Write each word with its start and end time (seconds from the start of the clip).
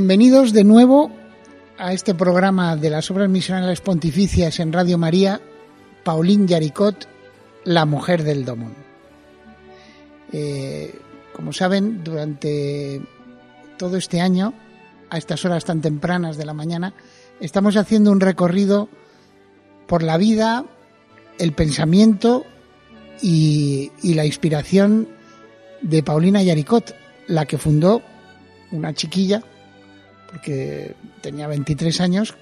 Bienvenidos 0.00 0.54
de 0.54 0.64
nuevo 0.64 1.10
a 1.76 1.92
este 1.92 2.14
programa 2.14 2.74
de 2.74 2.88
las 2.88 3.10
obras 3.10 3.28
misionales 3.28 3.82
pontificias 3.82 4.58
en 4.58 4.72
Radio 4.72 4.96
María, 4.96 5.42
Pauline 6.04 6.46
Yaricot, 6.46 7.06
la 7.64 7.84
mujer 7.84 8.22
del 8.24 8.46
Domón. 8.46 8.72
Eh, 10.32 10.98
como 11.34 11.52
saben, 11.52 12.02
durante 12.02 13.02
todo 13.76 13.98
este 13.98 14.22
año, 14.22 14.54
a 15.10 15.18
estas 15.18 15.44
horas 15.44 15.66
tan 15.66 15.82
tempranas 15.82 16.38
de 16.38 16.46
la 16.46 16.54
mañana, 16.54 16.94
estamos 17.38 17.76
haciendo 17.76 18.10
un 18.10 18.20
recorrido 18.20 18.88
por 19.86 20.02
la 20.02 20.16
vida, 20.16 20.64
el 21.38 21.52
pensamiento 21.52 22.46
y, 23.20 23.92
y 24.02 24.14
la 24.14 24.24
inspiración 24.24 25.08
de 25.82 26.02
Paulina 26.02 26.42
Yaricot, 26.42 26.96
la 27.26 27.44
que 27.44 27.58
fundó 27.58 28.00
una 28.72 28.94
chiquilla 28.94 29.42
porque 30.30 30.94
tenía 31.20 31.48
23 31.48 32.00
años, 32.00 32.34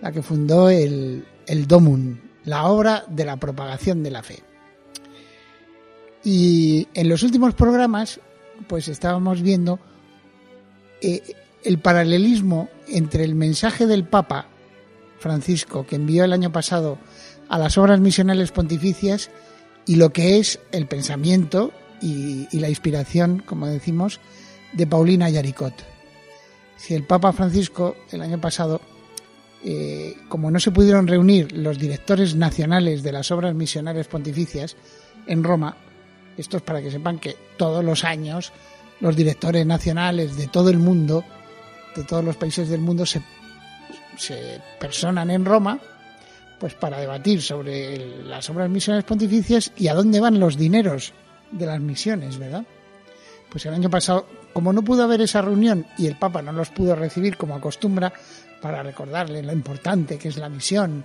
la 0.00 0.12
que 0.12 0.22
fundó 0.22 0.70
el, 0.70 1.24
el 1.46 1.66
Domun, 1.66 2.20
la 2.44 2.66
obra 2.66 3.04
de 3.08 3.24
la 3.24 3.36
propagación 3.36 4.02
de 4.02 4.10
la 4.10 4.22
fe. 4.22 4.42
Y 6.24 6.88
en 6.94 7.08
los 7.08 7.22
últimos 7.22 7.54
programas, 7.54 8.20
pues 8.66 8.88
estábamos 8.88 9.42
viendo 9.42 9.78
eh, 11.00 11.22
el 11.62 11.78
paralelismo 11.78 12.68
entre 12.88 13.24
el 13.24 13.34
mensaje 13.34 13.86
del 13.86 14.04
Papa 14.04 14.46
Francisco 15.18 15.86
que 15.86 15.96
envió 15.96 16.24
el 16.24 16.32
año 16.32 16.52
pasado 16.52 16.98
a 17.48 17.58
las 17.58 17.78
obras 17.78 18.00
misionales 18.00 18.50
pontificias 18.50 19.30
y 19.86 19.96
lo 19.96 20.10
que 20.10 20.38
es 20.38 20.58
el 20.72 20.86
pensamiento 20.86 21.72
y, 22.00 22.48
y 22.50 22.58
la 22.58 22.68
inspiración, 22.68 23.42
como 23.44 23.66
decimos, 23.66 24.20
de 24.72 24.86
Paulina 24.86 25.30
Yaricot 25.30 25.95
si 26.76 26.94
el 26.94 27.04
Papa 27.04 27.32
Francisco 27.32 27.96
el 28.12 28.22
año 28.22 28.40
pasado, 28.40 28.80
eh, 29.64 30.16
como 30.28 30.50
no 30.50 30.60
se 30.60 30.70
pudieron 30.70 31.06
reunir 31.06 31.52
los 31.52 31.78
directores 31.78 32.34
nacionales 32.34 33.02
de 33.02 33.12
las 33.12 33.30
obras 33.30 33.54
misionales 33.54 34.06
pontificias 34.06 34.76
en 35.26 35.42
Roma, 35.42 35.76
esto 36.36 36.58
es 36.58 36.62
para 36.62 36.82
que 36.82 36.90
sepan 36.90 37.18
que 37.18 37.36
todos 37.56 37.84
los 37.84 38.04
años 38.04 38.52
los 39.00 39.16
directores 39.16 39.66
nacionales 39.66 40.36
de 40.36 40.48
todo 40.48 40.70
el 40.70 40.78
mundo, 40.78 41.24
de 41.94 42.04
todos 42.04 42.24
los 42.24 42.36
países 42.36 42.68
del 42.68 42.80
mundo, 42.80 43.04
se, 43.04 43.20
se 44.16 44.60
personan 44.78 45.30
en 45.30 45.44
Roma 45.44 45.78
pues 46.58 46.74
para 46.74 46.98
debatir 46.98 47.42
sobre 47.42 48.24
las 48.24 48.48
obras 48.48 48.70
misionales 48.70 49.04
pontificias 49.04 49.72
y 49.76 49.88
a 49.88 49.94
dónde 49.94 50.20
van 50.20 50.40
los 50.40 50.56
dineros 50.56 51.12
de 51.50 51.66
las 51.66 51.80
misiones, 51.80 52.38
¿verdad? 52.38 52.64
Pues 53.50 53.66
el 53.66 53.74
año 53.74 53.90
pasado 53.90 54.26
como 54.56 54.72
no 54.72 54.80
pudo 54.80 55.02
haber 55.02 55.20
esa 55.20 55.42
reunión 55.42 55.84
y 55.98 56.06
el 56.06 56.16
Papa 56.16 56.40
no 56.40 56.50
los 56.50 56.70
pudo 56.70 56.96
recibir 56.96 57.36
como 57.36 57.54
acostumbra, 57.54 58.10
para 58.62 58.82
recordarle 58.82 59.42
lo 59.42 59.52
importante 59.52 60.16
que 60.16 60.28
es 60.28 60.38
la 60.38 60.48
misión, 60.48 61.04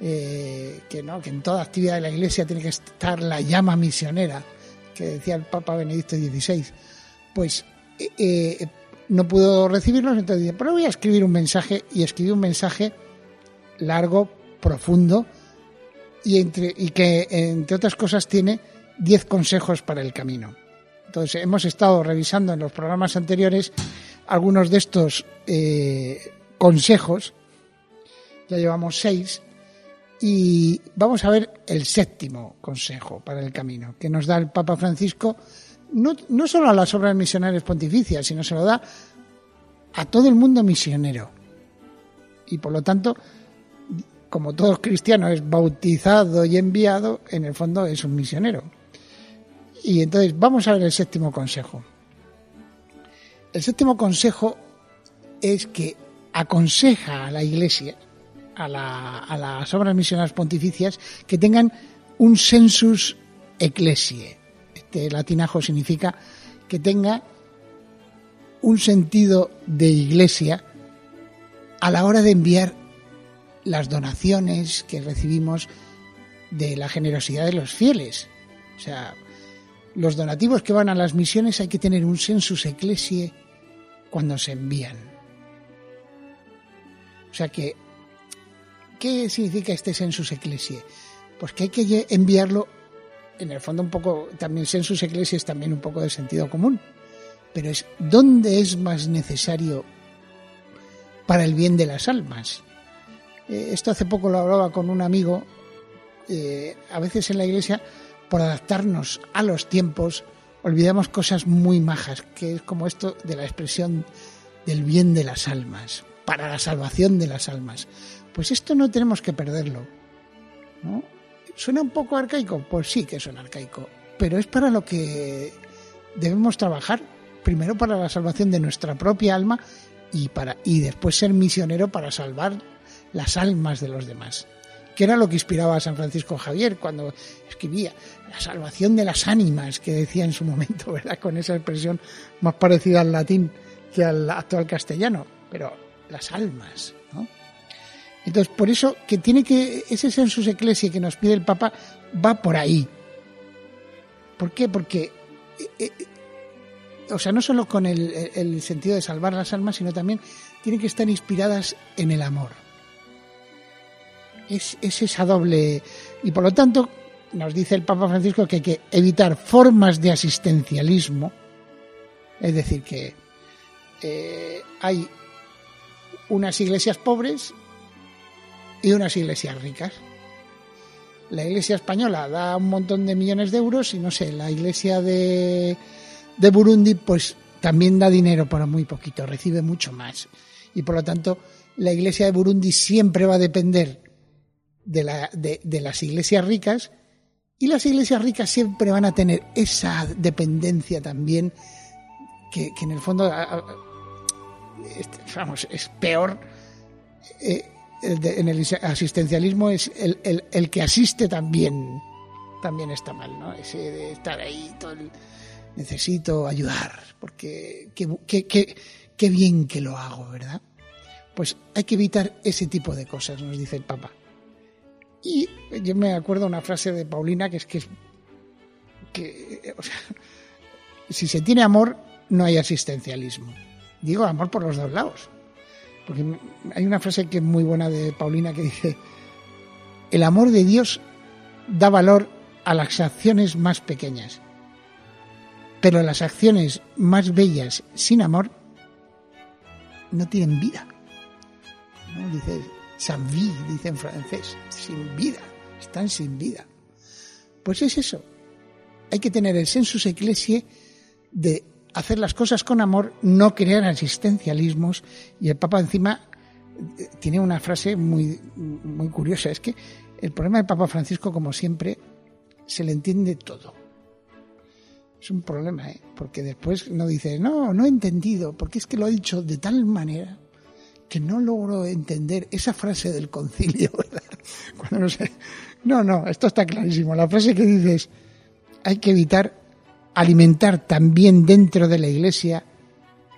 eh, 0.00 0.78
que, 0.88 1.02
¿no? 1.02 1.20
que 1.20 1.30
en 1.30 1.42
toda 1.42 1.60
actividad 1.60 1.96
de 1.96 2.02
la 2.02 2.10
Iglesia 2.10 2.46
tiene 2.46 2.62
que 2.62 2.68
estar 2.68 3.20
la 3.20 3.40
llama 3.40 3.74
misionera, 3.74 4.44
que 4.94 5.06
decía 5.06 5.34
el 5.34 5.42
Papa 5.42 5.74
Benedicto 5.74 6.14
XVI, 6.14 6.66
pues 7.34 7.64
eh, 7.98 8.10
eh, 8.16 8.66
no 9.08 9.26
pudo 9.26 9.66
recibirlos, 9.66 10.16
entonces 10.16 10.44
dice, 10.44 10.54
pero 10.56 10.70
voy 10.70 10.84
a 10.84 10.90
escribir 10.90 11.24
un 11.24 11.32
mensaje 11.32 11.82
y 11.92 12.04
escribí 12.04 12.30
un 12.30 12.38
mensaje 12.38 12.92
largo, 13.78 14.30
profundo 14.60 15.26
y, 16.22 16.38
entre, 16.38 16.72
y 16.76 16.90
que 16.90 17.26
entre 17.28 17.74
otras 17.74 17.96
cosas 17.96 18.28
tiene 18.28 18.60
10 18.98 19.24
consejos 19.24 19.82
para 19.82 20.00
el 20.00 20.12
camino. 20.12 20.54
Entonces, 21.14 21.44
hemos 21.44 21.64
estado 21.64 22.02
revisando 22.02 22.54
en 22.54 22.58
los 22.58 22.72
programas 22.72 23.14
anteriores 23.14 23.72
algunos 24.26 24.68
de 24.68 24.78
estos 24.78 25.24
eh, 25.46 26.20
consejos. 26.58 27.34
Ya 28.48 28.56
llevamos 28.56 28.98
seis. 28.98 29.40
Y 30.20 30.80
vamos 30.96 31.24
a 31.24 31.30
ver 31.30 31.62
el 31.68 31.84
séptimo 31.84 32.56
consejo 32.60 33.20
para 33.20 33.38
el 33.38 33.52
camino 33.52 33.94
que 33.96 34.10
nos 34.10 34.26
da 34.26 34.38
el 34.38 34.50
Papa 34.50 34.76
Francisco, 34.76 35.36
no, 35.92 36.16
no 36.30 36.48
solo 36.48 36.68
a 36.68 36.74
las 36.74 36.92
obras 36.94 37.14
misionarias 37.14 37.62
pontificias, 37.62 38.26
sino 38.26 38.42
se 38.42 38.56
lo 38.56 38.64
da 38.64 38.82
a 39.92 40.04
todo 40.06 40.26
el 40.26 40.34
mundo 40.34 40.64
misionero. 40.64 41.30
Y 42.48 42.58
por 42.58 42.72
lo 42.72 42.82
tanto, 42.82 43.14
como 44.28 44.52
todo 44.52 44.80
cristiano 44.80 45.28
es 45.28 45.48
bautizado 45.48 46.44
y 46.44 46.56
enviado, 46.56 47.20
en 47.30 47.44
el 47.44 47.54
fondo 47.54 47.86
es 47.86 48.02
un 48.02 48.16
misionero. 48.16 48.64
Y 49.84 50.00
entonces 50.00 50.36
vamos 50.36 50.66
a 50.66 50.72
ver 50.72 50.82
el 50.82 50.92
séptimo 50.92 51.30
consejo. 51.30 51.84
El 53.52 53.62
séptimo 53.62 53.98
consejo 53.98 54.56
es 55.42 55.66
que 55.66 55.94
aconseja 56.32 57.26
a 57.26 57.30
la 57.30 57.42
Iglesia, 57.42 57.94
a, 58.56 58.66
las 58.66 59.74
obras 59.74 59.94
misionales 59.94 60.32
pontificias, 60.32 60.98
que 61.26 61.36
tengan 61.36 61.70
un 62.16 62.38
sensus 62.38 63.18
ecclesiae. 63.58 64.38
Este 64.74 65.10
latinajo 65.10 65.60
significa 65.60 66.14
que 66.66 66.78
tenga 66.78 67.22
un 68.62 68.78
sentido 68.78 69.50
de 69.66 69.88
iglesia 69.88 70.64
a 71.82 71.90
la 71.90 72.06
hora 72.06 72.22
de 72.22 72.30
enviar 72.30 72.72
las 73.64 73.90
donaciones 73.90 74.82
que 74.84 75.02
recibimos 75.02 75.68
de 76.50 76.74
la 76.74 76.88
generosidad 76.88 77.44
de 77.44 77.52
los 77.52 77.74
fieles. 77.74 78.28
O 78.78 78.80
sea, 78.80 79.14
los 79.94 80.16
donativos 80.16 80.62
que 80.62 80.72
van 80.72 80.88
a 80.88 80.94
las 80.94 81.14
misiones 81.14 81.60
hay 81.60 81.68
que 81.68 81.78
tener 81.78 82.04
un 82.04 82.18
sensus 82.18 82.66
ecclesiae 82.66 83.32
cuando 84.10 84.36
se 84.38 84.52
envían. 84.52 84.96
O 87.30 87.34
sea 87.34 87.48
que, 87.48 87.74
¿qué 88.98 89.28
significa 89.28 89.72
este 89.72 89.94
sensus 89.94 90.30
ecclesiae? 90.32 90.82
Pues 91.38 91.52
que 91.52 91.64
hay 91.64 91.68
que 91.68 92.06
enviarlo, 92.10 92.68
en 93.38 93.50
el 93.50 93.60
fondo 93.60 93.82
un 93.82 93.90
poco, 93.90 94.28
también 94.38 94.66
sensus 94.66 95.02
ecclesiae 95.02 95.38
es 95.38 95.44
también 95.44 95.72
un 95.72 95.80
poco 95.80 96.00
de 96.00 96.10
sentido 96.10 96.48
común, 96.48 96.80
pero 97.52 97.70
es 97.70 97.86
dónde 97.98 98.60
es 98.60 98.76
más 98.76 99.08
necesario 99.08 99.84
para 101.26 101.44
el 101.44 101.54
bien 101.54 101.76
de 101.76 101.86
las 101.86 102.08
almas. 102.08 102.62
Eh, 103.48 103.70
esto 103.72 103.90
hace 103.90 104.04
poco 104.04 104.28
lo 104.28 104.38
hablaba 104.38 104.70
con 104.72 104.90
un 104.90 105.02
amigo, 105.02 105.44
eh, 106.28 106.76
a 106.90 106.98
veces 107.00 107.30
en 107.30 107.38
la 107.38 107.44
iglesia 107.44 107.82
por 108.28 108.40
adaptarnos 108.40 109.20
a 109.32 109.42
los 109.42 109.68
tiempos, 109.68 110.24
olvidamos 110.62 111.08
cosas 111.08 111.46
muy 111.46 111.80
majas, 111.80 112.22
que 112.34 112.54
es 112.54 112.62
como 112.62 112.86
esto 112.86 113.16
de 113.24 113.36
la 113.36 113.44
expresión 113.44 114.04
del 114.66 114.82
bien 114.82 115.14
de 115.14 115.24
las 115.24 115.48
almas, 115.48 116.04
para 116.24 116.48
la 116.48 116.58
salvación 116.58 117.18
de 117.18 117.26
las 117.26 117.48
almas. 117.48 117.86
Pues 118.32 118.50
esto 118.50 118.74
no 118.74 118.90
tenemos 118.90 119.22
que 119.22 119.32
perderlo. 119.32 119.86
¿no? 120.82 121.02
¿Suena 121.54 121.82
un 121.82 121.90
poco 121.90 122.16
arcaico? 122.16 122.64
Pues 122.68 122.90
sí 122.90 123.04
que 123.04 123.20
suena 123.20 123.40
arcaico, 123.40 123.88
pero 124.18 124.38
es 124.38 124.46
para 124.46 124.70
lo 124.70 124.84
que 124.84 125.52
debemos 126.16 126.56
trabajar, 126.56 127.00
primero 127.42 127.76
para 127.76 127.96
la 127.96 128.08
salvación 128.08 128.50
de 128.50 128.60
nuestra 128.60 128.94
propia 128.94 129.34
alma 129.34 129.60
y, 130.12 130.28
para, 130.28 130.56
y 130.64 130.80
después 130.80 131.16
ser 131.16 131.32
misionero 131.32 131.88
para 131.88 132.10
salvar 132.10 132.60
las 133.12 133.36
almas 133.36 133.80
de 133.80 133.88
los 133.88 134.06
demás 134.06 134.46
que 134.94 135.04
era 135.04 135.16
lo 135.16 135.28
que 135.28 135.34
inspiraba 135.34 135.76
a 135.76 135.80
San 135.80 135.96
Francisco 135.96 136.38
Javier 136.38 136.76
cuando 136.76 137.12
escribía 137.48 137.92
la 138.30 138.40
salvación 138.40 138.96
de 138.96 139.04
las 139.04 139.26
ánimas, 139.26 139.80
que 139.80 139.92
decía 139.92 140.24
en 140.24 140.32
su 140.32 140.44
momento, 140.44 140.92
¿verdad? 140.92 141.18
Con 141.18 141.36
esa 141.36 141.54
expresión 141.54 142.00
más 142.40 142.54
parecida 142.54 143.00
al 143.00 143.12
latín 143.12 143.50
que 143.94 144.04
al 144.04 144.28
actual 144.30 144.66
castellano, 144.66 145.26
pero 145.50 145.72
las 146.08 146.32
almas, 146.32 146.94
¿no? 147.12 147.26
Entonces, 148.26 148.52
por 148.56 148.70
eso 148.70 148.96
que 149.06 149.18
tiene 149.18 149.44
que, 149.44 149.84
ese 149.90 150.10
sensus 150.10 150.46
ecclesiae 150.46 150.90
que 150.90 151.00
nos 151.00 151.16
pide 151.16 151.34
el 151.34 151.44
Papa 151.44 151.72
va 152.24 152.40
por 152.40 152.56
ahí. 152.56 152.88
¿Por 154.38 154.52
qué? 154.52 154.68
Porque, 154.68 155.12
eh, 155.58 155.68
eh, 155.78 155.90
o 157.10 157.18
sea, 157.18 157.32
no 157.32 157.42
solo 157.42 157.66
con 157.66 157.84
el 157.84 158.62
sentido 158.62 158.94
de 158.94 159.02
salvar 159.02 159.34
las 159.34 159.52
almas, 159.52 159.76
sino 159.76 159.92
también 159.92 160.20
tienen 160.62 160.80
que 160.80 160.86
estar 160.86 161.08
inspiradas 161.08 161.76
en 161.98 162.10
el 162.10 162.22
amor 162.22 162.63
es, 164.48 164.76
esa 164.80 165.24
doble. 165.24 165.82
Y 166.22 166.30
por 166.30 166.42
lo 166.42 166.52
tanto, 166.52 166.88
nos 167.32 167.54
dice 167.54 167.74
el 167.74 167.82
Papa 167.82 168.08
Francisco 168.08 168.46
que 168.46 168.56
hay 168.56 168.62
que 168.62 168.80
evitar 168.90 169.36
formas 169.36 170.00
de 170.00 170.12
asistencialismo 170.12 171.32
Es 172.40 172.54
decir, 172.54 172.82
que 172.82 173.14
eh, 174.02 174.60
hay 174.80 175.06
unas 176.28 176.60
iglesias 176.60 176.98
pobres 176.98 177.52
y 178.82 178.92
unas 178.92 179.16
iglesias 179.16 179.60
ricas. 179.62 179.92
La 181.30 181.44
iglesia 181.44 181.76
española 181.76 182.28
da 182.28 182.56
un 182.56 182.68
montón 182.68 183.06
de 183.06 183.14
millones 183.14 183.50
de 183.50 183.58
euros 183.58 183.94
y 183.94 183.98
no 183.98 184.10
sé, 184.10 184.30
la 184.32 184.50
iglesia 184.50 185.00
de, 185.00 185.76
de 186.36 186.50
Burundi 186.50 186.94
pues 186.94 187.34
también 187.60 187.98
da 187.98 188.10
dinero, 188.10 188.46
pero 188.46 188.66
muy 188.66 188.84
poquito, 188.84 189.24
recibe 189.24 189.62
mucho 189.62 189.90
más. 189.90 190.28
Y 190.74 190.82
por 190.82 190.96
lo 190.96 191.02
tanto, 191.02 191.38
la 191.78 191.92
iglesia 191.92 192.26
de 192.26 192.32
Burundi 192.32 192.72
siempre 192.72 193.24
va 193.24 193.36
a 193.36 193.38
depender 193.38 194.00
de, 194.84 195.04
la, 195.04 195.30
de, 195.32 195.80
las 195.80 196.02
iglesias 196.02 196.44
ricas 196.44 196.90
y 197.58 197.68
las 197.68 197.86
iglesias 197.86 198.22
ricas 198.22 198.50
siempre 198.50 198.90
van 198.90 199.04
a 199.04 199.14
tener 199.14 199.42
esa 199.54 200.06
dependencia 200.16 201.00
también 201.00 201.52
que, 202.52 202.72
en 202.82 202.90
el 202.90 203.00
fondo 203.00 203.30
vamos, 205.34 205.66
es 205.70 205.88
peor 206.00 206.38
eh, 207.40 207.64
en 208.02 208.48
el 208.48 208.66
asistencialismo 208.82 209.70
es 209.70 209.90
el, 209.96 210.44
el, 210.52 210.70
que 210.70 210.82
asiste 210.82 211.26
también 211.26 212.00
también 212.60 212.90
está 212.90 213.12
mal, 213.12 213.38
¿no? 213.38 213.52
Ese 213.54 213.78
de 213.78 214.12
estar 214.12 214.40
ahí 214.40 214.74
todo 214.78 214.94
necesito 215.76 216.46
ayudar 216.46 217.02
porque 217.18 217.88
qué 217.94 219.30
bien 219.30 219.66
que 219.66 219.80
lo 219.80 219.96
hago, 219.96 220.28
¿verdad? 220.30 220.60
Pues 221.34 221.56
hay 221.74 221.84
que 221.84 221.96
evitar 221.96 222.32
ese 222.44 222.66
tipo 222.66 222.94
de 222.94 223.06
cosas, 223.06 223.42
nos 223.42 223.58
dice 223.58 223.76
el 223.76 223.82
Papa. 223.82 224.10
Y 225.24 225.48
yo 225.82 225.94
me 225.94 226.12
acuerdo 226.12 226.46
una 226.46 226.60
frase 226.60 226.92
de 226.92 227.06
Paulina 227.06 227.48
que 227.48 227.56
es 227.56 227.66
que, 227.66 227.82
que 229.12 229.74
o 229.76 229.82
sea, 229.82 229.94
si 231.08 231.26
se 231.26 231.40
tiene 231.40 231.62
amor, 231.62 231.96
no 232.28 232.44
hay 232.44 232.58
asistencialismo. 232.58 233.52
Digo 234.02 234.24
amor 234.24 234.50
por 234.50 234.62
los 234.62 234.76
dos 234.76 234.92
lados. 234.92 235.30
Porque 236.06 236.24
hay 236.74 236.84
una 236.84 237.00
frase 237.00 237.26
que 237.26 237.38
es 237.38 237.42
muy 237.42 237.64
buena 237.64 237.88
de 237.88 238.12
Paulina 238.12 238.52
que 238.52 238.62
dice, 238.62 238.98
el 240.10 240.22
amor 240.22 240.50
de 240.50 240.64
Dios 240.64 241.00
da 241.66 241.88
valor 241.88 242.28
a 242.64 242.74
las 242.74 243.00
acciones 243.00 243.56
más 243.56 243.80
pequeñas, 243.80 244.40
pero 245.80 246.02
las 246.02 246.20
acciones 246.20 246.82
más 246.96 247.34
bellas 247.34 247.82
sin 247.94 248.20
amor 248.20 248.50
no 250.10 250.28
tienen 250.28 250.60
vida. 250.60 250.86
¿No? 252.16 252.28
Dice, 252.28 252.60
sans 252.96 253.32
vie, 253.32 253.52
dice 253.68 253.88
en 253.88 253.96
francés, 253.96 254.56
sin 254.68 255.16
vida, 255.16 255.40
están 255.80 256.08
sin 256.08 256.38
vida. 256.38 256.66
Pues 257.62 257.82
es 257.82 257.98
eso. 257.98 258.22
Hay 259.10 259.18
que 259.18 259.30
tener 259.30 259.56
el 259.56 259.66
sensus 259.66 260.06
ecclesiae 260.06 260.64
de 261.32 261.64
hacer 261.94 262.18
las 262.18 262.34
cosas 262.34 262.64
con 262.64 262.80
amor, 262.80 263.14
no 263.22 263.54
crear 263.54 263.84
asistencialismos. 263.84 265.04
Y 265.40 265.48
el 265.48 265.56
Papa 265.56 265.80
encima 265.80 266.28
eh, 266.98 267.08
tiene 267.20 267.40
una 267.40 267.60
frase 267.60 267.96
muy, 267.96 268.40
muy 268.56 269.08
curiosa. 269.08 269.50
Es 269.50 269.60
que 269.60 269.74
el 270.20 270.32
problema 270.32 270.58
del 270.58 270.66
Papa 270.66 270.86
Francisco, 270.86 271.32
como 271.32 271.52
siempre, 271.52 271.98
se 272.66 272.84
le 272.84 272.92
entiende 272.92 273.36
todo. 273.36 273.74
Es 275.20 275.30
un 275.30 275.42
problema, 275.42 275.90
¿eh? 275.90 276.00
porque 276.14 276.42
después 276.42 276.90
no 276.90 277.06
dice, 277.06 277.38
no, 277.38 277.72
no 277.72 277.86
he 277.86 277.88
entendido, 277.88 278.52
porque 278.52 278.78
es 278.78 278.86
que 278.86 278.98
lo 278.98 279.06
ha 279.06 279.10
dicho 279.10 279.42
de 279.42 279.56
tal 279.56 279.86
manera 279.86 280.38
que 281.08 281.20
no 281.20 281.40
logro 281.40 281.86
entender 281.86 282.48
esa 282.50 282.72
frase 282.72 283.12
del 283.12 283.30
concilio, 283.30 283.90
¿verdad? 283.96 284.22
Cuando 284.76 285.00
no, 285.00 285.08
sé, 285.08 285.30
no, 285.84 286.02
no, 286.02 286.26
esto 286.26 286.46
está 286.46 286.64
clarísimo. 286.66 287.14
La 287.14 287.28
frase 287.28 287.54
que 287.54 287.64
dices, 287.64 288.08
hay 288.82 288.98
que 288.98 289.10
evitar 289.10 289.54
alimentar 290.14 290.86
también 290.86 291.44
dentro 291.46 291.88
de 291.88 291.98
la 291.98 292.08
Iglesia 292.08 292.64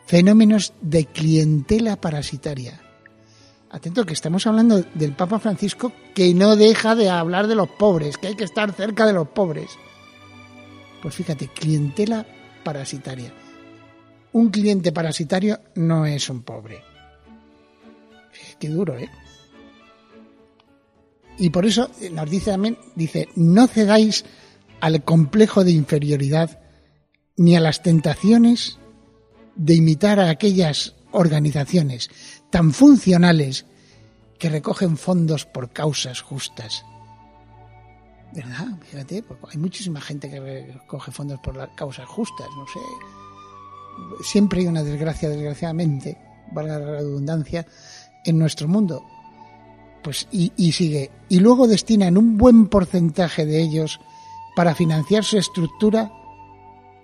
fenómenos 0.06 0.72
de 0.80 1.06
clientela 1.06 2.00
parasitaria. 2.00 2.80
Atento 3.70 4.06
que 4.06 4.12
estamos 4.12 4.46
hablando 4.46 4.82
del 4.94 5.12
Papa 5.12 5.38
Francisco 5.38 5.92
que 6.14 6.32
no 6.32 6.56
deja 6.56 6.94
de 6.94 7.10
hablar 7.10 7.46
de 7.46 7.56
los 7.56 7.68
pobres, 7.68 8.16
que 8.16 8.28
hay 8.28 8.36
que 8.36 8.44
estar 8.44 8.72
cerca 8.72 9.04
de 9.04 9.12
los 9.12 9.28
pobres. 9.28 9.70
Pues 11.02 11.14
fíjate, 11.14 11.48
clientela 11.48 12.24
parasitaria. 12.62 13.32
Un 14.32 14.50
cliente 14.50 14.92
parasitario 14.92 15.60
no 15.74 16.06
es 16.06 16.30
un 16.30 16.42
pobre 16.42 16.95
qué 18.58 18.68
duro, 18.68 18.96
¿eh? 18.98 19.10
Y 21.38 21.50
por 21.50 21.66
eso 21.66 21.90
nos 22.12 22.30
dice 22.30 22.52
también, 22.52 22.78
dice, 22.94 23.28
no 23.36 23.66
cedáis 23.66 24.24
al 24.80 25.04
complejo 25.04 25.64
de 25.64 25.72
inferioridad 25.72 26.60
ni 27.36 27.56
a 27.56 27.60
las 27.60 27.82
tentaciones 27.82 28.78
de 29.54 29.74
imitar 29.74 30.18
a 30.20 30.30
aquellas 30.30 30.94
organizaciones 31.12 32.10
tan 32.50 32.72
funcionales 32.72 33.66
que 34.38 34.50
recogen 34.50 34.96
fondos 34.96 35.46
por 35.46 35.70
causas 35.70 36.20
justas. 36.20 36.84
¿Verdad? 38.34 38.66
Fíjate, 38.82 39.22
pues 39.22 39.38
hay 39.50 39.58
muchísima 39.58 40.00
gente 40.00 40.28
que 40.28 40.40
recoge 40.40 41.10
fondos 41.10 41.40
por 41.40 41.56
las 41.56 41.70
causas 41.70 42.06
justas, 42.06 42.48
no 42.56 42.66
sé. 42.66 42.80
Siempre 44.22 44.60
hay 44.60 44.66
una 44.66 44.82
desgracia, 44.82 45.28
desgraciadamente, 45.28 46.18
valga 46.52 46.78
la 46.78 46.90
redundancia, 46.98 47.66
en 48.26 48.38
nuestro 48.38 48.68
mundo. 48.68 49.04
Pues 50.02 50.28
y, 50.30 50.50
sigue. 50.72 51.10
Y 51.28 51.40
luego 51.40 51.66
destinan 51.66 52.16
un 52.16 52.36
buen 52.36 52.68
porcentaje 52.68 53.44
de 53.44 53.60
ellos 53.60 53.98
para 54.54 54.74
financiar 54.74 55.24
su 55.24 55.38
estructura 55.38 56.12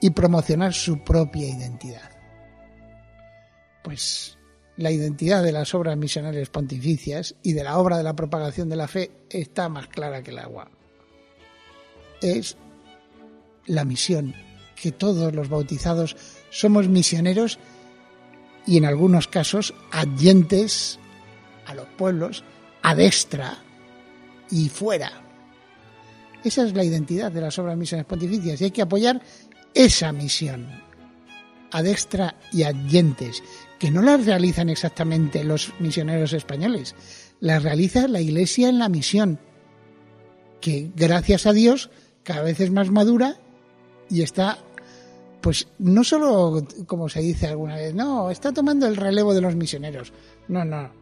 y 0.00 0.10
promocionar 0.10 0.72
su 0.72 1.02
propia 1.02 1.48
identidad. 1.48 2.10
Pues 3.82 4.38
la 4.76 4.90
identidad 4.90 5.42
de 5.42 5.52
las 5.52 5.74
obras 5.74 5.96
misionales 5.96 6.48
pontificias 6.48 7.34
y 7.42 7.52
de 7.52 7.64
la 7.64 7.78
obra 7.78 7.98
de 7.98 8.04
la 8.04 8.14
propagación 8.14 8.68
de 8.68 8.76
la 8.76 8.88
fe 8.88 9.10
está 9.28 9.68
más 9.68 9.88
clara 9.88 10.22
que 10.22 10.30
el 10.30 10.38
agua. 10.38 10.70
Es 12.20 12.56
la 13.66 13.84
misión, 13.84 14.34
que 14.80 14.92
todos 14.92 15.34
los 15.34 15.48
bautizados 15.48 16.16
somos 16.50 16.88
misioneros 16.88 17.58
y 18.66 18.76
en 18.76 18.84
algunos 18.84 19.26
casos 19.28 19.74
adyentes 19.90 21.00
a 21.72 21.74
los 21.74 21.88
pueblos 21.88 22.44
a 22.82 22.94
destra 22.94 23.58
y 24.50 24.68
fuera. 24.68 25.10
Esa 26.44 26.64
es 26.64 26.74
la 26.74 26.84
identidad 26.84 27.30
de 27.32 27.40
las 27.40 27.58
obras 27.58 27.76
misiones 27.76 28.06
pontificias 28.06 28.60
y 28.60 28.64
hay 28.64 28.70
que 28.70 28.82
apoyar 28.82 29.20
esa 29.74 30.12
misión 30.12 30.68
a 31.70 31.82
destra 31.82 32.34
y 32.52 32.64
adyentes, 32.64 33.42
que 33.78 33.90
no 33.90 34.02
las 34.02 34.26
realizan 34.26 34.68
exactamente 34.68 35.42
los 35.42 35.72
misioneros 35.78 36.34
españoles, 36.34 36.94
las 37.40 37.62
realiza 37.62 38.08
la 38.08 38.20
Iglesia 38.20 38.68
en 38.68 38.78
la 38.78 38.90
misión, 38.90 39.38
que 40.60 40.90
gracias 40.94 41.46
a 41.46 41.52
Dios 41.52 41.90
cada 42.22 42.42
vez 42.42 42.60
es 42.60 42.70
más 42.70 42.90
madura 42.90 43.38
y 44.10 44.20
está, 44.20 44.58
pues 45.40 45.66
no 45.78 46.04
solo, 46.04 46.62
como 46.86 47.08
se 47.08 47.20
dice 47.20 47.46
alguna 47.46 47.76
vez, 47.76 47.94
no, 47.94 48.30
está 48.30 48.52
tomando 48.52 48.86
el 48.86 48.96
relevo 48.96 49.32
de 49.32 49.40
los 49.40 49.56
misioneros, 49.56 50.12
no, 50.48 50.66
no, 50.66 51.01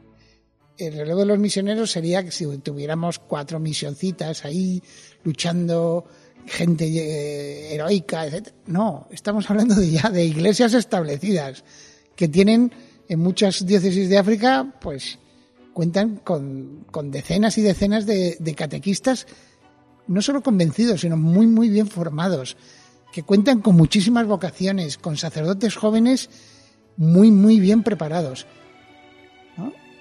el 0.80 0.96
relevo 0.96 1.20
de 1.20 1.26
los 1.26 1.38
misioneros 1.38 1.90
sería 1.90 2.24
que 2.24 2.30
si 2.30 2.46
tuviéramos 2.58 3.18
cuatro 3.18 3.60
misioncitas 3.60 4.44
ahí 4.44 4.82
luchando, 5.24 6.06
gente 6.46 6.86
eh, 6.86 7.74
heroica, 7.74 8.26
etc. 8.26 8.48
No, 8.66 9.06
estamos 9.10 9.48
hablando 9.50 9.74
de 9.74 9.90
ya 9.90 10.10
de 10.10 10.24
iglesias 10.24 10.74
establecidas 10.74 11.64
que 12.16 12.28
tienen 12.28 12.72
en 13.08 13.18
muchas 13.20 13.66
diócesis 13.66 14.08
de 14.08 14.18
África, 14.18 14.74
pues 14.80 15.18
cuentan 15.72 16.16
con, 16.16 16.84
decenas 17.10 17.58
y 17.58 17.62
decenas 17.62 18.06
de, 18.06 18.36
de 18.38 18.54
catequistas, 18.54 19.26
no 20.06 20.22
solo 20.22 20.42
convencidos, 20.42 21.02
sino 21.02 21.16
muy, 21.16 21.46
muy 21.46 21.68
bien 21.68 21.88
formados, 21.88 22.56
que 23.12 23.22
cuentan 23.22 23.60
con 23.60 23.76
muchísimas 23.76 24.26
vocaciones, 24.26 24.98
con 24.98 25.16
sacerdotes 25.16 25.76
jóvenes 25.76 26.30
muy, 26.96 27.30
muy 27.30 27.60
bien 27.60 27.82
preparados. 27.82 28.46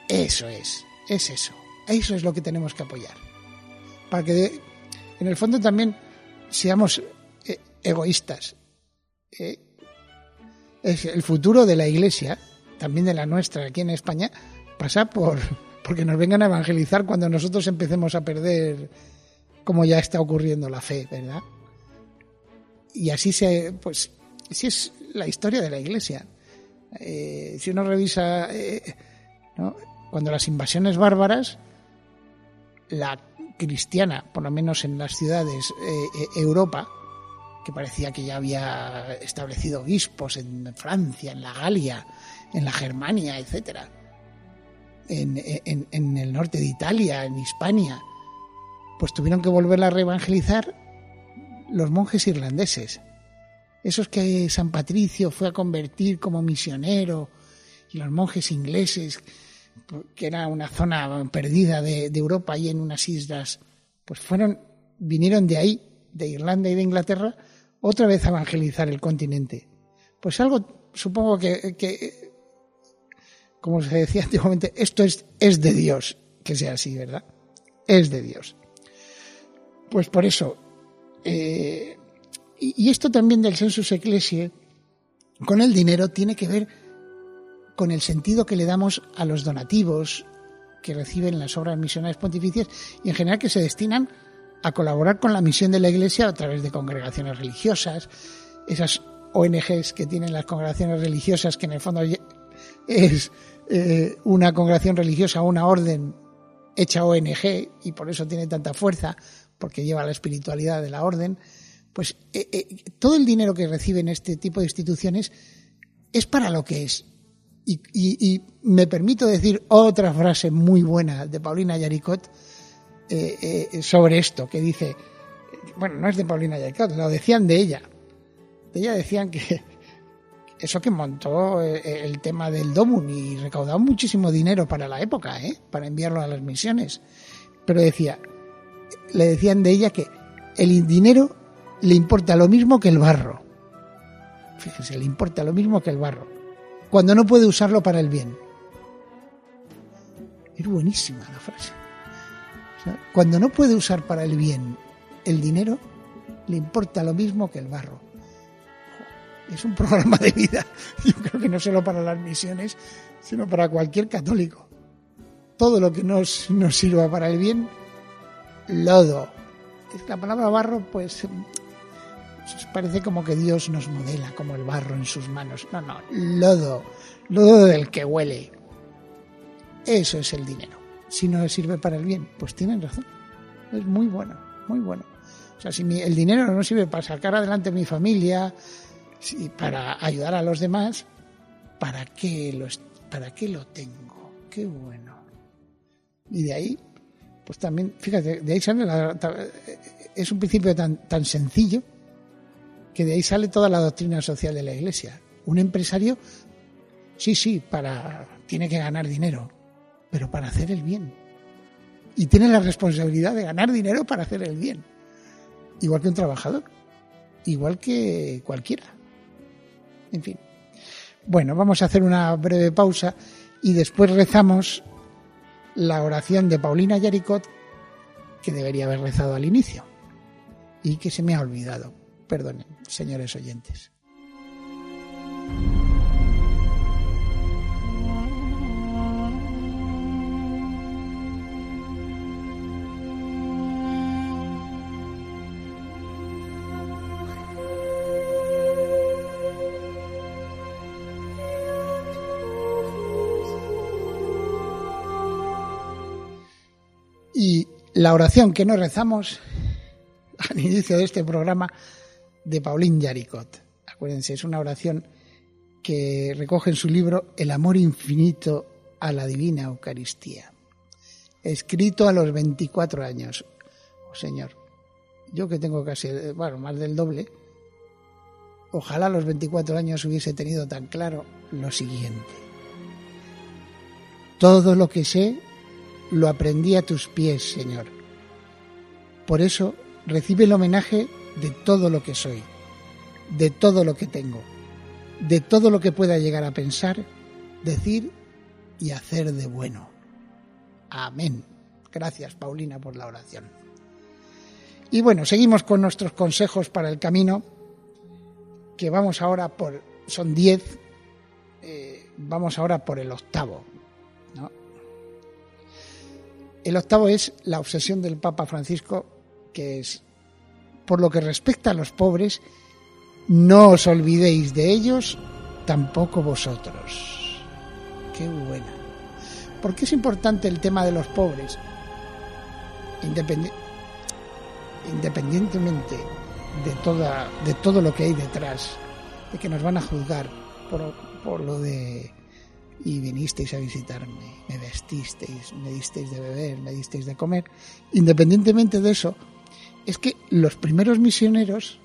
Eso 0.10 0.50
es, 0.50 0.86
es 1.08 1.30
eso. 1.30 1.54
Eso 1.88 2.16
es 2.16 2.24
lo 2.24 2.34
que 2.34 2.42
tenemos 2.42 2.74
que 2.74 2.84
apoyar. 2.84 3.16
Para 4.10 4.24
que 4.24 4.60
en 5.20 5.28
el 5.28 5.38
fondo 5.38 5.60
también 5.60 5.96
seamos 6.50 7.01
eh, 7.46 7.60
egoístas. 7.84 8.56
Eh, 9.38 9.60
es 10.82 11.06
el 11.06 11.22
futuro 11.22 11.66
de 11.66 11.75
la 11.75 11.88
Iglesia, 11.88 12.39
también 12.80 13.06
de 13.06 13.13
la 13.13 13.28
nuestra 13.28 13.68
aquí 13.68 13.82
en 13.82 13.92
España, 13.92 14.32
pasa 14.80 15.06
por 15.06 15.38
porque 15.84 16.06
nos 16.06 16.18
vengan 16.18 16.42
a 16.42 16.48
evangelizar 16.48 17.06
cuando 17.06 17.30
nosotros 17.30 17.68
empecemos 17.68 18.16
a 18.16 18.22
perder 18.22 18.89
como 19.63 19.86
ya 19.86 20.00
está 20.00 20.20
ocurriendo 20.20 20.70
la 20.70 20.82
fe, 20.82 21.08
¿verdad? 21.10 21.42
Y 22.96 23.12
así 23.12 23.32
se, 23.32 23.74
pues, 23.80 24.12
así 24.50 24.68
es 24.68 24.92
la 25.13 25.28
historia 25.28 25.62
de 25.62 25.70
la 25.70 25.80
Iglesia. 25.80 26.25
Eh, 27.00 27.58
si 27.60 27.70
uno 27.70 27.84
revisa 27.84 28.50
¿no? 29.58 29.75
Cuando 30.10 30.32
las 30.32 30.48
invasiones 30.48 30.98
bárbaras, 30.98 31.58
la 32.89 33.20
cristiana, 33.58 34.25
por 34.34 34.44
lo 34.44 34.51
menos 34.51 34.86
en 34.86 34.98
las 34.98 35.16
ciudades 35.16 35.72
eh, 35.82 36.06
eh, 36.20 36.28
Europa, 36.42 36.88
que 37.63 37.74
parecía 37.74 38.12
que 38.12 38.24
ya 38.24 38.38
había 38.38 39.13
establecido 39.16 39.82
obispos 39.82 40.38
en 40.38 40.74
Francia, 40.75 41.34
en 41.34 41.42
la 41.42 41.54
Galia, 41.54 42.08
en 42.54 42.66
la 42.66 42.72
Germania, 42.72 43.38
etcétera, 43.38 43.89
en, 45.08 45.42
en, 45.92 46.18
el 46.18 46.34
norte 46.34 46.58
de 46.60 46.66
Italia, 46.66 47.25
en 47.25 47.38
Hispania, 47.38 48.01
pues 48.98 49.13
tuvieron 49.13 49.42
que 49.42 49.50
volverla 49.50 49.88
a 49.88 49.92
reevangelizar 49.92 50.75
los 51.70 51.92
monjes 51.92 52.28
irlandeses. 52.28 53.01
Esos 53.84 54.08
que 54.10 54.50
San 54.50 54.72
Patricio 54.72 55.32
fue 55.32 55.48
a 55.48 55.51
convertir 55.51 56.20
como 56.20 56.42
misionero 56.42 57.30
y 57.92 57.98
los 57.98 58.12
monjes 58.12 58.51
ingleses, 58.51 59.20
que 60.16 60.28
era 60.28 60.48
una 60.48 60.68
zona 60.68 61.28
perdida 61.32 61.82
de, 61.82 62.08
Europa 62.14 62.58
y 62.58 62.70
en 62.70 62.80
unas 62.80 63.08
islas, 63.10 63.60
pues 64.06 64.20
fueron, 64.20 64.60
vinieron 64.98 65.48
de 65.48 65.58
ahí, 65.58 65.82
de 66.14 66.28
Irlanda 66.28 66.70
y 66.70 66.76
de 66.76 66.82
Inglaterra, 66.82 67.36
otra 67.82 68.08
vez 68.08 68.26
a 68.26 68.30
evangelizar 68.30 68.90
el 68.90 69.00
continente. 69.00 69.68
Pues 70.20 70.40
algo, 70.40 70.90
supongo 70.94 71.38
que, 71.40 72.32
como 73.62 73.82
se 73.82 73.96
decía 73.98 74.24
antiguamente, 74.26 74.74
esto 74.76 75.04
es, 75.04 75.26
es 75.40 75.62
de 75.62 75.74
Dios 75.74 76.18
que 76.44 76.56
sea 76.56 76.74
así, 76.74 76.98
¿verdad? 76.98 77.24
Es 77.88 78.10
de 78.10 78.22
Dios. 78.22 78.56
Pues 79.90 80.10
por 80.10 80.26
eso, 80.26 80.58
eh, 81.24 81.98
y, 82.60 82.90
esto 82.90 83.10
también 83.10 83.42
del 83.42 83.56
census 83.56 83.92
ecclesiae, 83.92 84.52
con 85.46 85.62
el 85.62 85.74
dinero, 85.74 86.10
tiene 86.10 86.36
que 86.36 86.48
ver 86.48 86.68
con 87.80 87.92
el 87.92 88.02
sentido 88.02 88.46
que 88.46 88.58
le 88.58 88.66
damos 88.66 89.02
a 89.16 89.24
los 89.24 89.46
donativos 89.46 90.26
que 90.84 90.94
reciben 90.94 91.40
las 91.40 91.56
obras 91.56 91.78
misionales 91.78 92.18
pontificias 92.18 92.68
y 93.06 93.08
en 93.08 93.16
general 93.16 93.40
que 93.40 93.48
se 93.48 93.62
destinan 93.62 94.10
a 94.64 94.74
colaborar 94.74 95.22
con 95.22 95.32
la 95.32 95.40
misión 95.40 95.72
de 95.72 95.80
la 95.80 95.88
Iglesia 95.88 96.28
a 96.28 96.34
través 96.34 96.62
de 96.62 96.72
congregaciones 96.72 97.40
religiosas, 97.40 98.10
esas 98.68 99.02
ONGs 99.34 99.94
que 99.94 100.06
tienen 100.08 100.34
las 100.34 100.44
congregaciones 100.44 101.00
religiosas, 101.00 101.56
que 101.56 101.68
en 101.68 101.72
el 101.72 101.80
fondo 101.80 102.02
es 102.86 103.32
eh, 103.70 104.18
una 104.26 104.52
congregación 104.52 104.98
religiosa, 104.98 105.42
una 105.42 105.66
orden 105.66 106.14
hecha 106.76 107.06
ONG 107.06 107.70
y 107.86 107.94
por 107.94 108.10
eso 108.10 108.28
tiene 108.28 108.48
tanta 108.48 108.74
fuerza, 108.74 109.16
porque 109.58 109.86
lleva 109.86 110.04
la 110.04 110.12
espiritualidad 110.12 110.82
de 110.82 110.90
la 110.90 111.06
orden, 111.06 111.40
pues 111.94 112.18
eh, 112.34 112.50
eh, 112.52 112.68
todo 113.00 113.16
el 113.16 113.26
dinero 113.26 113.54
que 113.54 113.70
reciben 113.70 114.10
este 114.10 114.36
tipo 114.36 114.60
de 114.60 114.66
instituciones 114.66 115.32
es 116.12 116.26
para 116.26 116.50
lo 116.50 116.66
que 116.66 116.84
es. 116.84 117.06
Y, 117.72 118.42
me 118.64 118.88
permito 118.88 119.28
decir 119.28 119.64
otra 119.68 120.12
frase 120.12 120.50
muy 120.50 120.82
buena 120.82 121.28
de 121.28 121.40
Paulina 121.40 121.78
Yaricot 121.78 122.30
eh, 123.10 123.80
sobre 123.82 124.18
esto, 124.18 124.48
que 124.50 124.60
dice, 124.60 124.96
bueno, 125.78 125.96
no 125.96 126.10
es 126.10 126.18
de 126.18 126.26
Paulina 126.26 126.58
Yaricot, 126.58 126.96
lo 126.96 127.10
decían 127.10 127.46
de 127.46 127.56
ella. 127.58 127.82
De 128.74 128.80
ella 128.80 128.94
decían 128.94 129.30
que 129.30 129.64
eso 130.60 130.82
que 130.82 130.90
montó 130.90 131.62
el 131.62 132.20
tema 132.22 132.50
del 132.50 132.74
Domun 132.74 133.10
y 133.10 133.38
recaudó 133.38 133.78
muchísimo 133.78 134.32
dinero 134.32 134.68
para 134.68 134.88
la 134.88 135.00
época, 135.00 135.40
¿eh? 135.42 135.56
para 135.70 135.86
enviarlo 135.86 136.22
a 136.22 136.28
las 136.28 136.42
misiones. 136.42 137.02
Pero 137.66 137.82
decía, 137.82 138.18
le 139.14 139.28
decían 139.28 139.62
de 139.62 139.70
ella 139.70 139.92
que 139.92 140.08
el 140.58 140.88
dinero 140.88 141.36
le 141.82 141.94
importa 141.94 142.36
lo 142.36 142.48
mismo 142.48 142.80
que 142.80 142.90
el 142.90 142.98
barro. 142.98 143.42
Fíjese, 144.58 144.98
le 144.98 145.06
importa 145.06 145.44
lo 145.44 145.54
mismo 145.54 145.82
que 145.82 145.92
el 145.92 145.98
barro. 145.98 146.38
Cuando 146.89 147.13
no 147.13 147.25
puede 147.25 147.46
usarlo 147.46 147.81
para 147.81 148.00
el 148.00 148.10
bien. 148.10 148.38
Es 150.55 150.67
buenísima 150.67 151.19
la 151.19 151.39
frase. 151.39 151.72
cuando 153.13 153.39
no 153.39 153.50
puede 153.50 153.75
usar 153.75 154.05
para 154.05 154.24
el 154.24 154.36
bien 154.36 154.77
el 155.24 155.39
dinero, 155.39 155.77
le 156.48 156.58
importa 156.58 157.03
lo 157.03 157.13
mismo 157.13 157.50
que 157.50 157.60
el 157.60 157.67
barro. 157.67 158.00
Es 159.53 159.63
un 159.65 159.75
programa 159.75 160.17
de 160.17 160.31
vida. 160.31 160.65
Yo 161.05 161.13
creo 161.13 161.41
que 161.41 161.50
no 161.50 161.60
solo 161.60 161.84
para 161.84 162.01
las 162.01 162.17
misiones, 162.17 162.75
sino 163.22 163.48
para 163.48 163.69
cualquier 163.69 164.10
católico. 164.10 164.67
Todo 165.58 165.79
lo 165.79 165.91
que 165.91 166.03
nos, 166.03 166.50
nos 166.50 166.75
sirva 166.75 167.10
para 167.10 167.29
el 167.29 167.38
bien 167.38 167.69
lodo. 168.67 169.29
La 170.08 170.17
palabra 170.17 170.50
barro, 170.50 170.86
pues, 170.91 171.27
parece 172.74 173.01
como 173.01 173.24
que 173.24 173.36
Dios 173.36 173.70
nos 173.70 173.88
modela 173.88 174.34
como 174.36 174.56
el 174.56 174.63
barro 174.63 174.96
en 174.96 175.06
sus 175.06 175.27
manos. 175.29 175.68
No, 175.72 175.82
no, 175.82 176.01
lodo, 176.12 176.84
lodo 177.29 177.65
del 177.65 177.89
que 177.89 178.06
huele. 178.06 178.51
Eso 179.86 180.20
es 180.20 180.34
el 180.34 180.46
dinero. 180.46 180.77
Si 181.08 181.27
no 181.27 181.48
sirve 181.50 181.77
para 181.77 181.98
el 181.98 182.06
bien, 182.06 182.29
pues 182.38 182.53
tienen 182.56 182.82
razón. 182.82 183.06
Es 183.72 183.86
muy 183.86 184.08
bueno, 184.08 184.38
muy 184.68 184.79
bueno. 184.79 185.03
O 185.58 185.62
sea, 185.62 185.72
si 185.72 185.82
el 185.82 186.15
dinero 186.15 186.48
no 186.48 186.63
sirve 186.63 186.88
para 186.88 187.03
sacar 187.03 187.36
adelante 187.36 187.72
mi 187.72 187.86
familia, 187.86 188.53
si, 189.20 189.50
para 189.50 190.03
ayudar 190.03 190.36
a 190.36 190.41
los 190.41 190.60
demás, 190.60 191.06
¿para 191.79 192.06
qué, 192.06 192.53
lo, 192.53 192.68
¿para 193.10 193.34
qué 193.34 193.50
lo 193.50 193.68
tengo? 193.68 194.32
Qué 194.50 194.65
bueno. 194.65 195.15
Y 196.32 196.44
de 196.44 196.53
ahí 196.53 196.79
pues 197.50 197.58
también, 197.58 197.96
fíjate, 197.98 198.41
de 198.41 198.53
ahí 198.53 198.62
sale 198.62 198.86
es 200.13 200.32
un 200.32 200.38
principio 200.38 200.75
tan, 200.75 200.98
tan 201.08 201.25
sencillo 201.25 201.82
que 203.00 203.06
de 203.06 203.13
ahí 203.13 203.24
sale 203.24 203.48
toda 203.48 203.70
la 203.70 203.79
doctrina 203.79 204.22
social 204.22 204.53
de 204.53 204.62
la 204.62 204.74
Iglesia. 204.74 205.22
Un 205.46 205.58
empresario, 205.58 206.18
sí, 207.15 207.34
sí, 207.34 207.62
para, 207.62 208.27
tiene 208.46 208.68
que 208.68 208.77
ganar 208.77 209.08
dinero, 209.08 209.50
pero 210.12 210.29
para 210.29 210.50
hacer 210.50 210.70
el 210.70 210.84
bien. 210.84 211.13
Y 212.18 212.25
tiene 212.25 212.50
la 212.50 212.60
responsabilidad 212.60 213.36
de 213.36 213.44
ganar 213.44 213.72
dinero 213.72 214.03
para 214.03 214.24
hacer 214.24 214.44
el 214.44 214.58
bien. 214.58 214.84
Igual 215.79 216.01
que 216.01 216.10
un 216.10 216.13
trabajador, 216.13 216.65
igual 217.46 217.79
que 217.79 218.41
cualquiera. 218.46 218.84
En 220.12 220.22
fin. 220.22 220.38
Bueno, 221.25 221.56
vamos 221.56 221.82
a 221.82 221.86
hacer 221.86 222.03
una 222.03 222.36
breve 222.36 222.74
pausa 222.74 223.15
y 223.63 223.72
después 223.72 224.12
rezamos 224.12 224.84
la 225.74 226.03
oración 226.03 226.50
de 226.50 226.60
Paulina 226.60 226.98
Yaricot 226.98 227.48
que 228.44 228.51
debería 228.51 228.88
haber 228.88 229.00
rezado 229.00 229.36
al 229.36 229.46
inicio 229.46 229.86
y 230.84 230.98
que 230.98 231.10
se 231.10 231.24
me 231.24 231.34
ha 231.34 231.39
olvidado. 231.39 231.94
Perdonen, 232.30 232.68
señores 232.88 233.36
oyentes. 233.36 233.92
la 258.00 258.14
oración 258.14 258.54
que 258.54 258.64
nos 258.64 258.80
rezamos 258.80 259.42
al 260.50 260.58
inicio 260.58 260.98
de 260.98 261.04
este 261.04 261.22
programa 261.22 261.68
de 262.46 262.62
Paulín 262.62 263.00
Yaricot. 263.00 263.63
Acuérdense, 263.88 264.34
es 264.34 264.43
una 264.43 264.60
oración 264.60 265.05
que 265.84 266.34
recoge 266.36 266.72
en 266.72 266.75
su 266.75 266.88
libro 266.88 267.34
El 267.38 267.51
amor 267.51 267.77
infinito 267.77 268.67
a 269.00 269.12
la 269.12 269.25
divina 269.25 269.63
Eucaristía. 269.63 270.51
Escrito 271.43 272.08
a 272.08 272.13
los 272.13 272.31
24 272.31 273.03
años. 273.03 273.46
Oh, 274.10 274.15
señor, 274.15 274.51
yo 275.34 275.48
que 275.48 275.60
tengo 275.60 275.84
casi, 275.86 276.10
bueno, 276.36 276.58
más 276.58 276.77
del 276.77 276.96
doble, 276.96 277.27
ojalá 278.72 279.08
a 279.08 279.10
los 279.10 279.25
24 279.25 279.77
años 279.77 280.03
hubiese 280.05 280.34
tenido 280.34 280.67
tan 280.67 280.88
claro 280.88 281.25
lo 281.51 281.72
siguiente. 281.72 282.27
Todo 284.38 284.75
lo 284.75 284.89
que 284.89 285.05
sé 285.05 285.39
lo 286.12 286.27
aprendí 286.27 286.75
a 286.75 286.81
tus 286.81 287.08
pies, 287.08 287.51
Señor. 287.51 287.86
Por 289.27 289.41
eso 289.41 289.75
recibe 290.08 290.46
el 290.46 290.53
homenaje 290.53 291.08
de 291.41 291.51
todo 291.51 291.89
lo 291.89 292.03
que 292.03 292.15
soy, 292.15 292.41
de 293.38 293.50
todo 293.50 293.84
lo 293.84 293.96
que 293.96 294.08
tengo, 294.08 294.41
de 295.19 295.41
todo 295.41 295.69
lo 295.69 295.79
que 295.79 295.91
pueda 295.91 296.17
llegar 296.17 296.43
a 296.43 296.51
pensar, 296.51 297.05
decir 297.63 298.12
y 298.79 298.91
hacer 298.91 299.34
de 299.34 299.48
bueno. 299.48 299.89
Amén. 300.89 301.43
Gracias, 301.91 302.36
Paulina, 302.36 302.79
por 302.79 302.96
la 302.96 303.08
oración. 303.08 303.46
Y 304.91 305.01
bueno, 305.01 305.25
seguimos 305.25 305.63
con 305.63 305.81
nuestros 305.81 306.13
consejos 306.13 306.69
para 306.69 306.89
el 306.89 307.00
camino, 307.00 307.43
que 308.75 308.89
vamos 308.89 309.22
ahora 309.22 309.50
por, 309.50 309.81
son 310.08 310.34
diez, 310.34 310.79
eh, 311.62 312.10
vamos 312.17 312.58
ahora 312.58 312.84
por 312.84 313.00
el 313.00 313.12
octavo. 313.12 313.63
El 316.63 316.75
octavo 316.75 317.08
es 317.08 317.34
la 317.43 317.60
obsesión 317.60 318.01
del 318.01 318.17
Papa 318.17 318.46
Francisco, 318.46 319.05
que 319.53 319.79
es, 319.79 320.03
por 320.89 321.00
lo 321.01 321.12
que 321.12 321.22
respecta 321.22 321.69
a 321.69 321.75
los 321.75 321.91
pobres, 321.91 322.41
no 323.27 323.69
os 323.69 323.86
olvidéis 323.86 324.55
de 324.55 324.72
ellos, 324.72 325.19
tampoco 325.67 326.24
vosotros. 326.24 327.39
Qué 328.17 328.27
buena. 328.27 328.74
¿Por 329.62 329.75
qué 329.75 329.86
es 329.86 329.93
importante 329.93 330.48
el 330.48 330.60
tema 330.60 330.84
de 330.84 330.91
los 330.91 331.05
pobres? 331.08 331.60
independientemente 334.91 335.96
de, 336.65 336.72
toda, 336.84 337.29
de 337.46 337.53
todo 337.53 337.84
lo 337.84 337.93
que 337.93 338.05
hay 338.05 338.13
detrás, 338.13 338.72
de 339.31 339.38
que 339.38 339.48
nos 339.48 339.62
van 339.62 339.77
a 339.77 339.81
juzgar 339.81 340.27
por, 340.72 340.91
por 341.24 341.41
lo 341.41 341.60
de 341.60 342.12
y 342.84 343.00
vinisteis 343.00 343.53
a 343.53 343.60
visitarme, 343.60 344.43
me 344.48 344.58
vestisteis, 344.58 345.53
me 345.53 345.69
disteis 345.69 346.10
de 346.10 346.19
beber, 346.19 346.58
me 346.58 346.72
disteis 346.72 347.05
de 347.05 347.15
comer. 347.15 347.43
Independientemente 347.93 348.81
de 348.81 348.89
eso, 348.91 349.15
es 349.89 349.98
que 349.98 350.15
los 350.29 350.55
primeros 350.55 351.00
misioneros, 351.00 351.79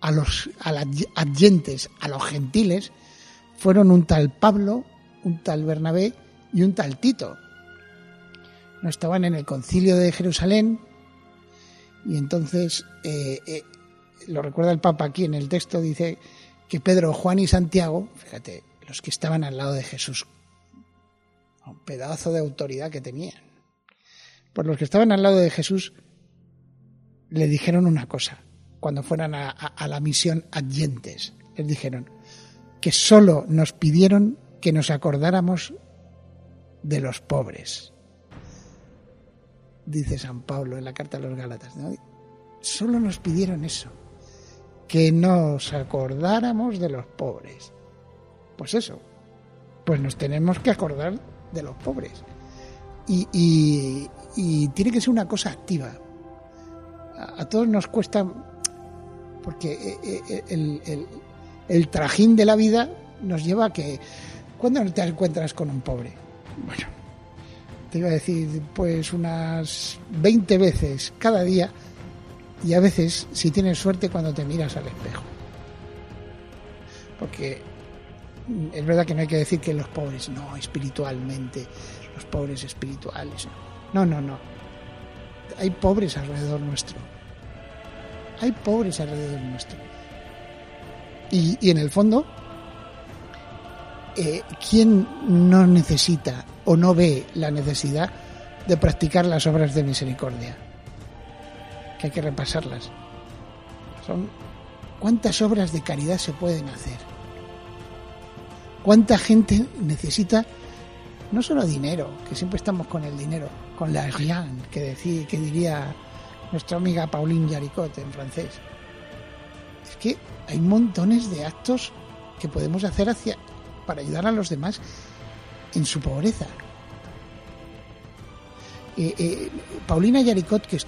a 0.00 0.10
los 0.10 0.48
adyentes, 1.14 1.90
a 2.00 2.08
los 2.08 2.24
gentiles, 2.24 2.90
fueron 3.58 3.90
un 3.90 4.06
tal 4.06 4.30
Pablo, 4.30 4.84
un 5.22 5.42
tal 5.42 5.64
Bernabé 5.64 6.14
y 6.54 6.62
un 6.62 6.74
tal 6.74 6.98
Tito. 6.98 7.36
No 8.80 8.88
estaban 8.88 9.26
en 9.26 9.34
el 9.34 9.44
concilio 9.44 9.96
de 9.96 10.10
Jerusalén 10.10 10.80
y 12.06 12.16
entonces, 12.16 12.86
eh, 13.04 13.40
eh, 13.46 13.62
lo 14.28 14.40
recuerda 14.40 14.72
el 14.72 14.80
Papa 14.80 15.04
aquí 15.04 15.26
en 15.26 15.34
el 15.34 15.50
texto, 15.50 15.82
dice 15.82 16.16
que 16.66 16.80
Pedro, 16.80 17.12
Juan 17.12 17.38
y 17.40 17.46
Santiago, 17.46 18.08
fíjate, 18.16 18.64
los 18.88 19.02
que 19.02 19.10
estaban 19.10 19.44
al 19.44 19.58
lado 19.58 19.74
de 19.74 19.82
Jesús, 19.82 20.26
un 21.66 21.78
pedazo 21.80 22.32
de 22.32 22.38
autoridad 22.38 22.90
que 22.90 23.02
tenían, 23.02 23.42
por 24.54 24.64
los 24.64 24.78
que 24.78 24.84
estaban 24.84 25.12
al 25.12 25.22
lado 25.22 25.36
de 25.36 25.50
Jesús, 25.50 25.92
le 27.30 27.46
dijeron 27.46 27.86
una 27.86 28.06
cosa, 28.06 28.38
cuando 28.80 29.02
fueran 29.02 29.34
a, 29.34 29.50
a 29.50 29.88
la 29.88 30.00
misión 30.00 30.46
adyentes, 30.52 31.34
les 31.56 31.66
dijeron 31.66 32.10
que 32.80 32.92
solo 32.92 33.44
nos 33.48 33.72
pidieron 33.72 34.38
que 34.60 34.72
nos 34.72 34.90
acordáramos 34.90 35.74
de 36.82 37.00
los 37.00 37.20
pobres. 37.20 37.92
Dice 39.86 40.18
San 40.18 40.42
Pablo 40.42 40.78
en 40.78 40.84
la 40.84 40.92
carta 40.92 41.16
a 41.16 41.20
los 41.20 41.36
Gálatas. 41.36 41.76
¿no? 41.76 41.94
Solo 42.60 42.98
nos 42.98 43.18
pidieron 43.18 43.64
eso, 43.64 43.90
que 44.88 45.12
nos 45.12 45.72
acordáramos 45.72 46.78
de 46.78 46.88
los 46.88 47.06
pobres. 47.06 47.72
Pues 48.56 48.74
eso, 48.74 49.00
pues 49.84 50.00
nos 50.00 50.16
tenemos 50.16 50.58
que 50.58 50.70
acordar 50.70 51.20
de 51.52 51.62
los 51.62 51.76
pobres. 51.76 52.24
Y, 53.08 54.08
tiene 54.74 54.90
que 54.90 55.00
ser 55.00 55.10
una 55.10 55.28
cosa 55.28 55.50
activa. 55.50 55.92
A, 57.18 57.44
todos 57.46 57.66
nos 57.66 57.86
cuesta, 57.86 58.26
porque 59.42 59.72
eh, 59.72 60.20
eh, 60.28 60.44
el, 60.48 61.06
el 61.68 61.88
trajín 61.88 62.36
de 62.36 62.44
la 62.44 62.56
vida 62.56 62.88
nos 63.22 63.44
lleva 63.44 63.66
a 63.66 63.72
que, 63.72 63.98
¿cuándo 64.58 64.84
te 64.92 65.02
encuentras 65.02 65.54
con 65.54 65.70
un 65.70 65.80
pobre? 65.80 66.12
Bueno, 66.64 66.86
te 67.90 67.98
iba 67.98 68.08
a 68.08 68.12
decir, 68.12 68.62
pues 68.74 69.12
unas 69.12 69.98
20 70.10 70.58
veces 70.58 71.12
cada 71.18 71.42
día 71.42 71.70
y 72.64 72.74
a 72.74 72.80
veces, 72.80 73.26
si 73.32 73.50
tienes 73.50 73.78
suerte, 73.78 74.08
cuando 74.08 74.32
te 74.32 74.44
miras 74.44 74.76
al 74.76 74.86
espejo. 74.86 75.22
Porque 77.18 77.60
es 78.72 78.86
verdad 78.86 79.04
que 79.04 79.14
no 79.14 79.20
hay 79.20 79.26
que 79.26 79.36
decir 79.36 79.60
que 79.60 79.74
los 79.74 79.88
pobres, 79.88 80.28
no, 80.28 80.56
espiritualmente, 80.56 81.66
los 82.14 82.24
pobres 82.24 82.64
espirituales. 82.64 83.48
No, 83.92 84.06
no, 84.06 84.20
no. 84.20 84.38
Hay 85.58 85.70
pobres 85.70 86.16
alrededor 86.16 86.60
nuestro. 86.60 86.96
Hay 88.40 88.52
pobres 88.52 89.00
alrededor 89.00 89.40
nuestro. 89.40 89.78
Y, 91.30 91.58
y 91.60 91.70
en 91.70 91.78
el 91.78 91.90
fondo, 91.90 92.26
eh, 94.16 94.42
¿quién 94.70 95.06
no 95.28 95.66
necesita 95.66 96.44
o 96.64 96.76
no 96.76 96.94
ve 96.94 97.26
la 97.34 97.50
necesidad 97.50 98.10
de 98.66 98.76
practicar 98.76 99.26
las 99.26 99.46
obras 99.46 99.74
de 99.74 99.82
misericordia? 99.82 100.56
Que 101.98 102.06
hay 102.06 102.12
que 102.12 102.22
repasarlas. 102.22 102.90
Son 104.06 104.28
cuántas 105.00 105.40
obras 105.42 105.72
de 105.72 105.82
caridad 105.82 106.18
se 106.18 106.32
pueden 106.32 106.68
hacer. 106.68 106.98
Cuánta 108.82 109.18
gente 109.18 109.66
necesita 109.80 110.46
no 111.32 111.42
solo 111.42 111.66
dinero, 111.66 112.10
que 112.28 112.34
siempre 112.34 112.56
estamos 112.56 112.86
con 112.86 113.04
el 113.04 113.18
dinero, 113.18 113.48
con 113.76 113.92
la 113.92 114.06
rien, 114.08 114.62
que, 114.70 114.80
decía, 114.80 115.26
que 115.26 115.38
diría 115.38 115.94
nuestra 116.50 116.78
amiga 116.78 117.06
Pauline 117.06 117.52
Jaricot 117.52 117.96
en 117.98 118.12
francés. 118.12 118.58
Es 119.88 119.96
que 119.96 120.16
hay 120.48 120.58
montones 120.60 121.30
de 121.30 121.44
actos 121.44 121.92
que 122.38 122.48
podemos 122.48 122.84
hacer 122.84 123.08
hacia 123.08 123.36
para 123.86 124.00
ayudar 124.00 124.26
a 124.26 124.32
los 124.32 124.48
demás 124.48 124.80
en 125.74 125.84
su 125.84 126.00
pobreza. 126.00 126.46
Eh, 128.96 129.14
eh, 129.18 129.50
Paulina 129.86 130.20
Yaricot, 130.22 130.66
que 130.66 130.78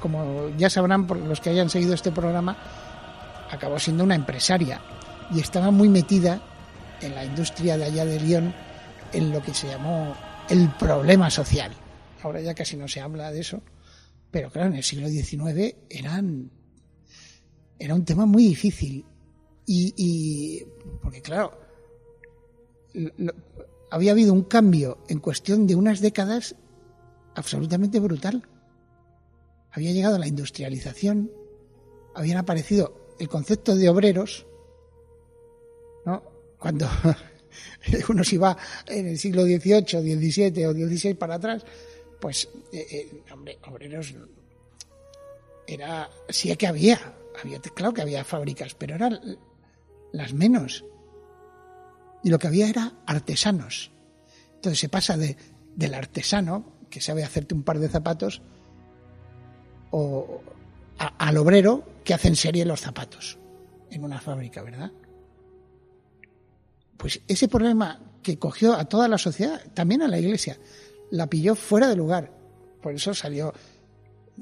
como 0.00 0.50
ya 0.56 0.70
sabrán 0.70 1.06
por 1.06 1.18
los 1.18 1.40
que 1.40 1.50
hayan 1.50 1.68
seguido 1.68 1.94
este 1.94 2.12
programa, 2.12 2.56
acabó 3.50 3.78
siendo 3.78 4.04
una 4.04 4.14
empresaria 4.14 4.80
y 5.32 5.40
estaba 5.40 5.70
muy 5.70 5.88
metida 5.88 6.40
en 7.00 7.14
la 7.14 7.24
industria 7.24 7.76
de 7.76 7.84
allá 7.84 8.04
de 8.04 8.20
Lyon 8.20 8.54
en 9.12 9.32
lo 9.32 9.42
que 9.42 9.54
se 9.54 9.68
llamó 9.68 10.14
el 10.48 10.68
problema 10.70 11.30
social. 11.30 11.72
Ahora 12.24 12.40
ya 12.40 12.54
casi 12.54 12.78
no 12.78 12.88
se 12.88 13.02
habla 13.02 13.30
de 13.30 13.40
eso, 13.40 13.60
pero 14.30 14.50
claro, 14.50 14.70
en 14.70 14.76
el 14.76 14.82
siglo 14.82 15.08
XIX 15.08 15.76
eran, 15.90 16.50
era 17.78 17.94
un 17.94 18.04
tema 18.06 18.24
muy 18.24 18.48
difícil. 18.48 19.04
Y, 19.66 20.64
porque 21.02 21.20
claro, 21.20 21.52
había 23.90 24.12
habido 24.12 24.32
un 24.32 24.44
cambio 24.44 25.04
en 25.08 25.18
cuestión 25.20 25.66
de 25.66 25.74
unas 25.74 26.00
décadas 26.00 26.56
absolutamente 27.34 28.00
brutal. 28.00 28.48
Había 29.70 29.92
llegado 29.92 30.16
la 30.16 30.26
industrialización, 30.26 31.30
habían 32.14 32.38
aparecido 32.38 33.16
el 33.18 33.28
concepto 33.28 33.76
de 33.76 33.90
obreros, 33.90 34.46
¿no? 36.06 36.22
Cuando 36.58 36.88
uno 38.08 38.24
se 38.24 38.36
iba 38.36 38.56
en 38.86 39.08
el 39.08 39.18
siglo 39.18 39.42
XVIII, 39.42 40.30
XVII 40.30 40.66
o 40.66 40.72
XVI 40.72 41.14
para 41.14 41.34
atrás, 41.34 41.66
pues, 42.24 42.48
eh, 42.72 42.86
eh, 42.90 43.22
hombre, 43.34 43.58
obreros 43.68 44.14
era, 45.66 46.08
sí 46.30 46.56
que 46.56 46.66
había, 46.66 46.98
había, 47.42 47.60
claro 47.60 47.92
que 47.92 48.00
había 48.00 48.24
fábricas, 48.24 48.72
pero 48.72 48.94
eran 48.94 49.38
las 50.10 50.32
menos 50.32 50.86
y 52.22 52.30
lo 52.30 52.38
que 52.38 52.46
había 52.46 52.70
era 52.70 52.94
artesanos. 53.04 53.90
Entonces 54.54 54.78
se 54.78 54.88
pasa 54.88 55.18
de, 55.18 55.36
del 55.76 55.92
artesano, 55.92 56.78
que 56.88 57.02
sabe 57.02 57.24
hacerte 57.24 57.54
un 57.54 57.62
par 57.62 57.78
de 57.78 57.90
zapatos, 57.90 58.40
o 59.90 60.40
al 60.96 61.36
obrero 61.36 61.84
que 62.04 62.14
hace 62.14 62.28
en 62.28 62.36
serie 62.36 62.64
los 62.64 62.80
zapatos 62.80 63.38
en 63.90 64.02
una 64.02 64.18
fábrica, 64.18 64.62
¿verdad? 64.62 64.92
Pues 66.96 67.20
ese 67.28 67.48
problema 67.48 68.00
que 68.22 68.38
cogió 68.38 68.72
a 68.72 68.86
toda 68.86 69.08
la 69.08 69.18
sociedad, 69.18 69.60
también 69.74 70.00
a 70.00 70.08
la 70.08 70.18
iglesia, 70.18 70.58
la 71.14 71.28
pilló 71.28 71.54
fuera 71.54 71.88
de 71.88 71.96
lugar. 71.96 72.30
Por 72.82 72.94
eso 72.94 73.14
salió. 73.14 73.52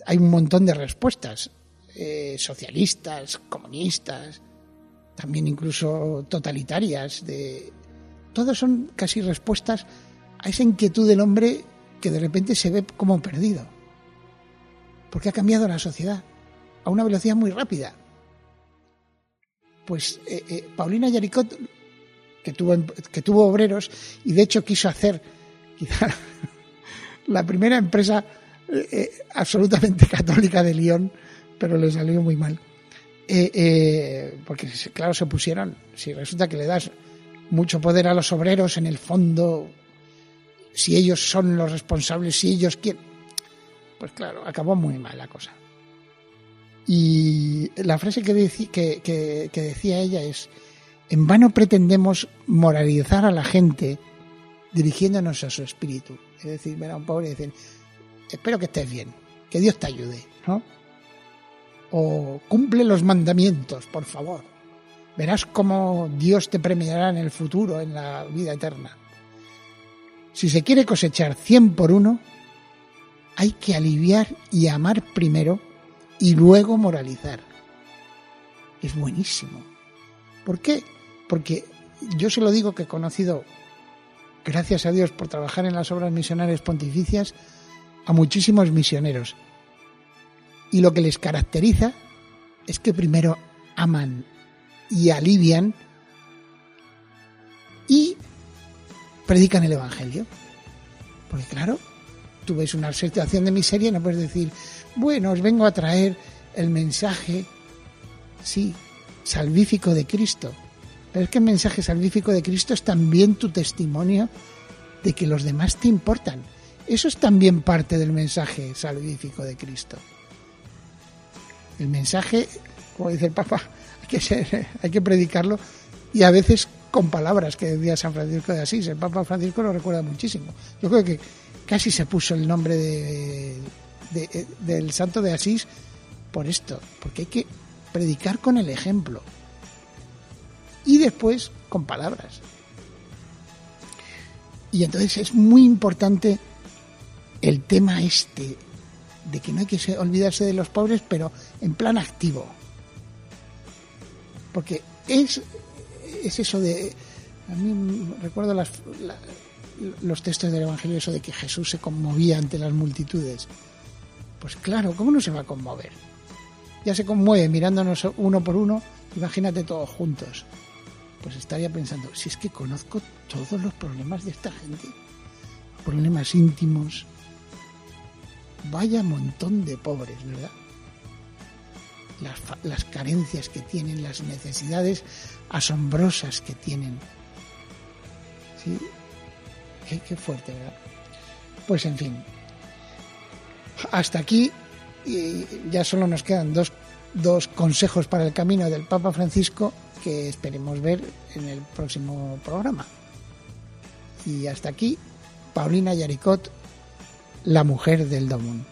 Hay 0.06 0.16
un 0.16 0.30
montón 0.30 0.64
de 0.64 0.74
respuestas. 0.74 1.50
Eh, 1.94 2.37
socialistas, 2.38 3.38
comunistas, 3.50 4.40
también 5.14 5.46
incluso 5.46 6.24
totalitarias, 6.26 7.26
de 7.26 7.70
todas 8.32 8.56
son 8.56 8.90
casi 8.96 9.20
respuestas 9.20 9.87
a 10.38 10.48
esa 10.48 10.62
inquietud 10.62 11.06
del 11.06 11.20
hombre 11.20 11.62
que 12.00 12.11
de 12.11 12.18
repente 12.18 12.54
se 12.54 12.70
ve 12.70 12.85
como 12.96 13.20
perdido. 13.20 13.66
Porque 15.11 15.28
ha 15.28 15.32
cambiado 15.32 15.68
la 15.68 15.78
sociedad 15.78 16.24
a 16.85 16.88
una 16.88 17.04
velocidad 17.04 17.37
muy 17.37 17.50
rápida. 17.50 17.94
Pues 19.85 20.18
eh, 20.26 20.42
eh, 20.48 20.68
Paulina 20.74 21.11
Yaricot, 21.11 21.58
que 22.42 22.52
tuvo, 22.54 22.74
que 23.12 23.20
tuvo 23.20 23.46
obreros 23.46 23.90
y 24.24 24.32
de 24.32 24.42
hecho 24.42 24.64
quiso 24.64 24.88
hacer 24.88 25.20
quizá 25.76 26.08
la 27.26 27.44
primera 27.44 27.76
empresa 27.76 28.24
eh, 28.68 29.11
absolutamente 29.35 30.06
católica 30.11 30.62
de 30.62 30.74
Lyon, 30.74 31.12
pero 31.58 31.76
le 31.76 31.90
salió 31.90 32.20
muy 32.22 32.37
mal 32.37 32.58
eh, 33.28 33.50
eh, 33.54 34.38
porque 34.46 34.68
claro, 34.92 35.14
se 35.14 35.26
pusieron, 35.26 35.76
si 35.94 36.12
resulta 36.12 36.48
que 36.48 36.56
le 36.56 36.66
das 36.66 36.90
mucho 37.50 37.80
poder 37.80 38.08
a 38.08 38.14
los 38.14 38.32
obreros, 38.32 38.76
en 38.76 38.87
el 38.87 38.98
fondo, 38.98 39.70
si 40.74 40.96
ellos 40.96 41.30
son 41.30 41.56
los 41.56 41.70
responsables, 41.70 42.38
si 42.38 42.50
ellos 42.52 42.76
quieren, 42.76 43.00
pues 43.98 44.12
claro, 44.12 44.46
acabó 44.46 44.74
muy 44.74 44.98
mal 44.98 45.16
la 45.16 45.28
cosa. 45.28 45.52
Y 46.87 47.70
la 47.76 47.96
frase 47.96 48.22
que, 48.22 49.00
que, 49.02 49.62
decía 49.62 49.98
ella 50.00 50.20
es, 50.22 50.50
en 51.08 51.26
vano 51.26 51.50
pretendemos 51.50 52.28
moralizar 52.46 53.24
a 53.24 53.30
la 53.30 53.44
gente 53.44 53.98
dirigiéndonos 54.72 55.44
a 55.44 55.50
su 55.50 55.62
espíritu. 55.62 56.18
Es 56.42 56.50
decir, 56.50 56.76
ver 56.76 56.90
a 56.90 56.96
un 56.96 57.07
pobre 57.07 57.26
y 57.26 57.31
decir, 57.31 57.52
espero 58.31 58.59
que 58.59 58.66
estés 58.66 58.90
bien, 58.90 59.14
que 59.48 59.61
Dios 59.61 59.78
te 59.78 59.87
ayude, 59.87 60.24
¿no? 60.46 60.62
o 61.92 62.40
cumple 62.48 62.85
los 62.85 63.02
mandamientos, 63.02 63.87
por 63.87 64.05
favor. 64.05 64.42
Verás 65.16 65.44
cómo 65.44 66.11
Dios 66.18 66.48
te 66.48 66.59
premiará 66.59 67.11
en 67.11 67.18
el 67.18 67.31
futuro, 67.31 67.81
en 67.81 67.94
la 67.94 68.24
vida 68.24 68.55
eterna. 68.55 68.96
Si 70.33 70.48
se 70.48 70.62
quiere 70.62 70.87
cosechar 70.87 71.35
cien 71.35 71.74
por 71.74 71.92
uno, 71.92 72.18
hay 73.37 73.52
que 73.52 73.74
aliviar 73.74 74.26
y 74.50 74.68
amar 74.68 75.02
primero 75.14 75.61
y 76.18 76.35
luego 76.35 76.78
moralizar. 76.78 77.40
es 78.81 78.96
buenísimo. 78.96 79.62
¿Por 80.44 80.59
qué? 80.59 80.83
Porque 81.28 81.64
yo 82.16 82.31
se 82.31 82.40
lo 82.40 82.50
digo 82.50 82.74
que 82.74 82.85
he 82.85 82.88
conocido, 82.88 83.44
gracias 84.44 84.87
a 84.87 84.92
Dios 84.92 85.11
por 85.11 85.28
trabajar 85.28 85.66
en 85.66 85.74
las 85.74 85.90
obras 85.90 86.12
misionarias 86.12 86.62
pontificias, 86.62 87.35
a 88.07 88.12
muchísimos 88.12 88.70
misioneros. 88.70 89.37
Y 90.70 90.81
lo 90.81 90.92
que 90.92 91.00
les 91.00 91.18
caracteriza 91.18 91.92
es 92.66 92.78
que 92.78 92.94
primero 92.94 93.38
aman 93.76 94.24
y 94.90 95.11
alivian 95.11 95.74
y 97.88 98.16
predican 99.26 99.64
el 99.64 99.72
Evangelio. 99.72 100.26
Porque 101.31 101.46
claro, 101.46 101.78
tú 102.44 102.57
ves 102.57 102.74
una 102.74 102.92
situación 102.92 103.44
de 103.44 103.50
miseria 103.50 103.88
y 103.88 103.92
no 103.92 104.02
puedes 104.02 104.20
decir, 104.20 104.50
bueno, 104.96 105.33
os 105.33 105.40
vengo 105.40 105.66
a 105.66 105.72
traer 105.72 106.16
el 106.55 106.70
mensaje, 106.70 107.44
sí, 108.42 108.74
salvífico 109.24 109.94
de 109.94 110.07
Cristo. 110.07 110.52
Pero 111.12 111.25
es 111.25 111.31
que 111.31 111.38
el 111.38 111.44
mensaje 111.44 111.83
salvífico 111.83 112.33
de 112.33 112.42
Cristo 112.42 112.75
es 112.75 112.83
también 112.83 113.35
tu 113.35 113.51
testimonio 113.51 114.29
de 115.03 115.12
que 115.12 115.27
los 115.27 115.42
demás 115.42 115.77
te 115.77 115.88
importan. 115.88 116.42
Eso 116.87 117.09
es 117.09 117.16
también 117.16 117.62
parte 117.62 117.98
del 117.98 118.12
mensaje 118.12 118.75
salvífico 118.75 119.44
de 119.44 119.57
Cristo. 119.57 119.98
El 121.79 121.88
mensaje, 121.88 122.48
como 122.96 123.11
dice 123.11 123.27
el 123.27 123.33
Papa, 123.33 123.61
hay 124.03 124.09
que, 124.09 124.66
hay 124.83 124.90
que 124.90 125.01
predicarlo 125.01 125.59
y 126.14 126.22
a 126.22 126.31
veces 126.31 126.68
con 126.90 127.11
palabras 127.11 127.57
que 127.57 127.77
decía 127.77 127.96
San 127.96 128.12
Francisco 128.12 128.53
de 128.53 128.62
Asís. 128.62 128.87
El 128.87 128.96
Papa 128.96 129.25
Francisco 129.25 129.62
lo 129.62 129.72
recuerda 129.72 130.03
muchísimo. 130.03 130.53
Yo 130.81 130.88
creo 130.88 131.05
que 131.05 131.18
casi 131.66 131.90
se 131.90 132.07
puso 132.07 132.35
el 132.35 132.46
nombre 132.46 132.77
de, 132.77 133.59
del 134.61 134.92
santo 134.92 135.22
de 135.22 135.33
Asís 135.33 135.66
por 136.31 136.46
esto, 136.46 136.81
porque 137.01 137.22
hay 137.22 137.27
que 137.27 137.46
predicar 137.92 138.38
con 138.38 138.59
el 138.59 138.68
ejemplo 138.68 139.22
y 140.85 140.99
después 140.99 141.51
con 141.68 141.85
palabras. 141.85 142.40
Y 144.71 144.85
entonces 144.85 145.16
es 145.18 145.35
muy 145.35 145.64
importante 145.64 146.38
el 147.40 147.62
tema 147.62 148.03
este 148.03 148.57
de 149.31 149.40
que 149.40 149.53
no 149.53 149.61
hay 149.61 149.66
que 149.66 149.99
olvidarse 149.99 150.45
de 150.45 150.53
los 150.53 150.68
pobres, 150.68 151.03
pero 151.07 151.31
en 151.61 151.75
plan 151.75 151.99
activo. 151.99 152.47
Porque 154.53 154.83
es 155.07 155.40
es 156.23 156.38
eso 156.38 156.61
de... 156.61 156.92
A 157.49 157.55
mí 157.55 158.14
recuerdo 158.23 158.55
las, 158.55 158.71
los 160.03 160.23
textos 160.23 160.53
del 160.53 160.62
Evangelio, 160.62 160.99
eso 160.99 161.12
de 161.12 161.21
que 161.21 161.33
Jesús 161.33 161.71
se 161.71 161.79
conmovía 161.79 162.38
ante 162.38 162.59
las 162.59 162.73
multitudes. 162.73 163.49
Pues 164.38 164.57
claro, 164.57 164.95
¿cómo 164.97 165.11
no 165.11 165.21
se 165.21 165.31
va 165.31 165.40
a 165.40 165.45
conmover? 165.45 165.90
Ya 166.85 166.95
se 166.95 167.05
conmueve 167.05 167.49
mirándonos 167.49 168.07
uno 168.16 168.42
por 168.42 168.57
uno, 168.57 168.83
imagínate 169.16 169.64
todos 169.64 169.90
juntos. 169.90 170.47
Pues 171.22 171.37
estaría 171.37 171.70
pensando, 171.70 172.14
si 172.14 172.28
es 172.28 172.37
que 172.37 172.50
conozco 172.50 173.00
todos 173.28 173.62
los 173.62 173.72
problemas 173.74 174.24
de 174.24 174.32
esta 174.32 174.50
gente, 174.50 174.88
problemas 175.85 176.35
íntimos, 176.35 177.06
vaya 178.70 179.02
montón 179.02 179.64
de 179.64 179.76
pobres, 179.76 180.24
¿verdad? 180.24 180.50
Las, 182.62 182.85
carencias 182.85 183.48
que 183.48 183.61
tienen, 183.61 184.02
las 184.02 184.22
necesidades 184.22 185.02
asombrosas 185.48 186.40
que 186.40 186.54
tienen. 186.54 186.98
¿Sí? 188.62 188.78
Qué, 189.88 190.16
fuerte, 190.16 190.52
¿verdad? 190.52 190.74
Pues 191.66 191.85
en 191.85 191.98
fin, 191.98 192.24
hasta 193.90 194.20
aquí 194.20 194.50
y 195.04 195.44
ya 195.70 195.85
solo 195.85 196.06
nos 196.06 196.22
quedan 196.22 196.54
dos, 196.54 196.72
dos 197.12 197.48
consejos 197.48 198.06
para 198.06 198.24
el 198.24 198.32
camino 198.32 198.70
del 198.70 198.87
Papa 198.87 199.12
Francisco 199.12 199.72
que 200.03 200.29
esperemos 200.29 200.81
ver 200.81 201.03
en 201.35 201.49
el 201.49 201.61
próximo 201.77 202.38
programa. 202.45 202.87
Y 204.27 204.47
hasta 204.47 204.69
aquí, 204.69 204.99
Paulina 205.55 205.95
Yaricot, 205.95 206.51
la 207.45 207.65
mujer 207.65 208.09
del 208.09 208.29
Domún. 208.29 208.71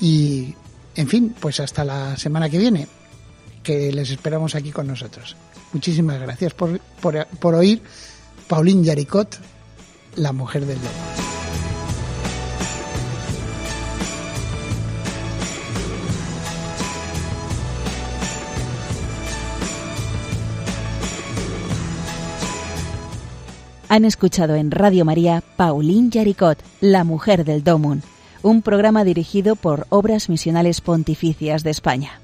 y, 0.00 0.54
en 0.94 1.08
fin, 1.08 1.34
pues 1.38 1.60
hasta 1.60 1.84
la 1.84 2.16
semana 2.16 2.48
que 2.48 2.58
viene, 2.58 2.86
que 3.62 3.92
les 3.92 4.10
esperamos 4.10 4.54
aquí 4.54 4.70
con 4.70 4.86
nosotros. 4.86 5.36
Muchísimas 5.72 6.20
gracias 6.20 6.54
por, 6.54 6.80
por, 7.00 7.54
oír 7.54 7.82
Pauline 8.46 8.84
Yaricot, 8.84 9.38
la 10.16 10.32
mujer 10.32 10.64
del 10.64 10.78
lobo. 10.78 10.88
Han 23.90 24.04
escuchado 24.04 24.54
en 24.54 24.70
Radio 24.70 25.06
María 25.06 25.42
Pauline 25.56 26.10
Yaricot, 26.10 26.58
la 26.80 27.04
mujer 27.04 27.44
del 27.44 27.64
Domun 27.64 28.02
un 28.42 28.62
programa 28.62 29.04
dirigido 29.04 29.56
por 29.56 29.86
Obras 29.88 30.28
Misionales 30.28 30.80
Pontificias 30.80 31.62
de 31.64 31.70
España. 31.70 32.20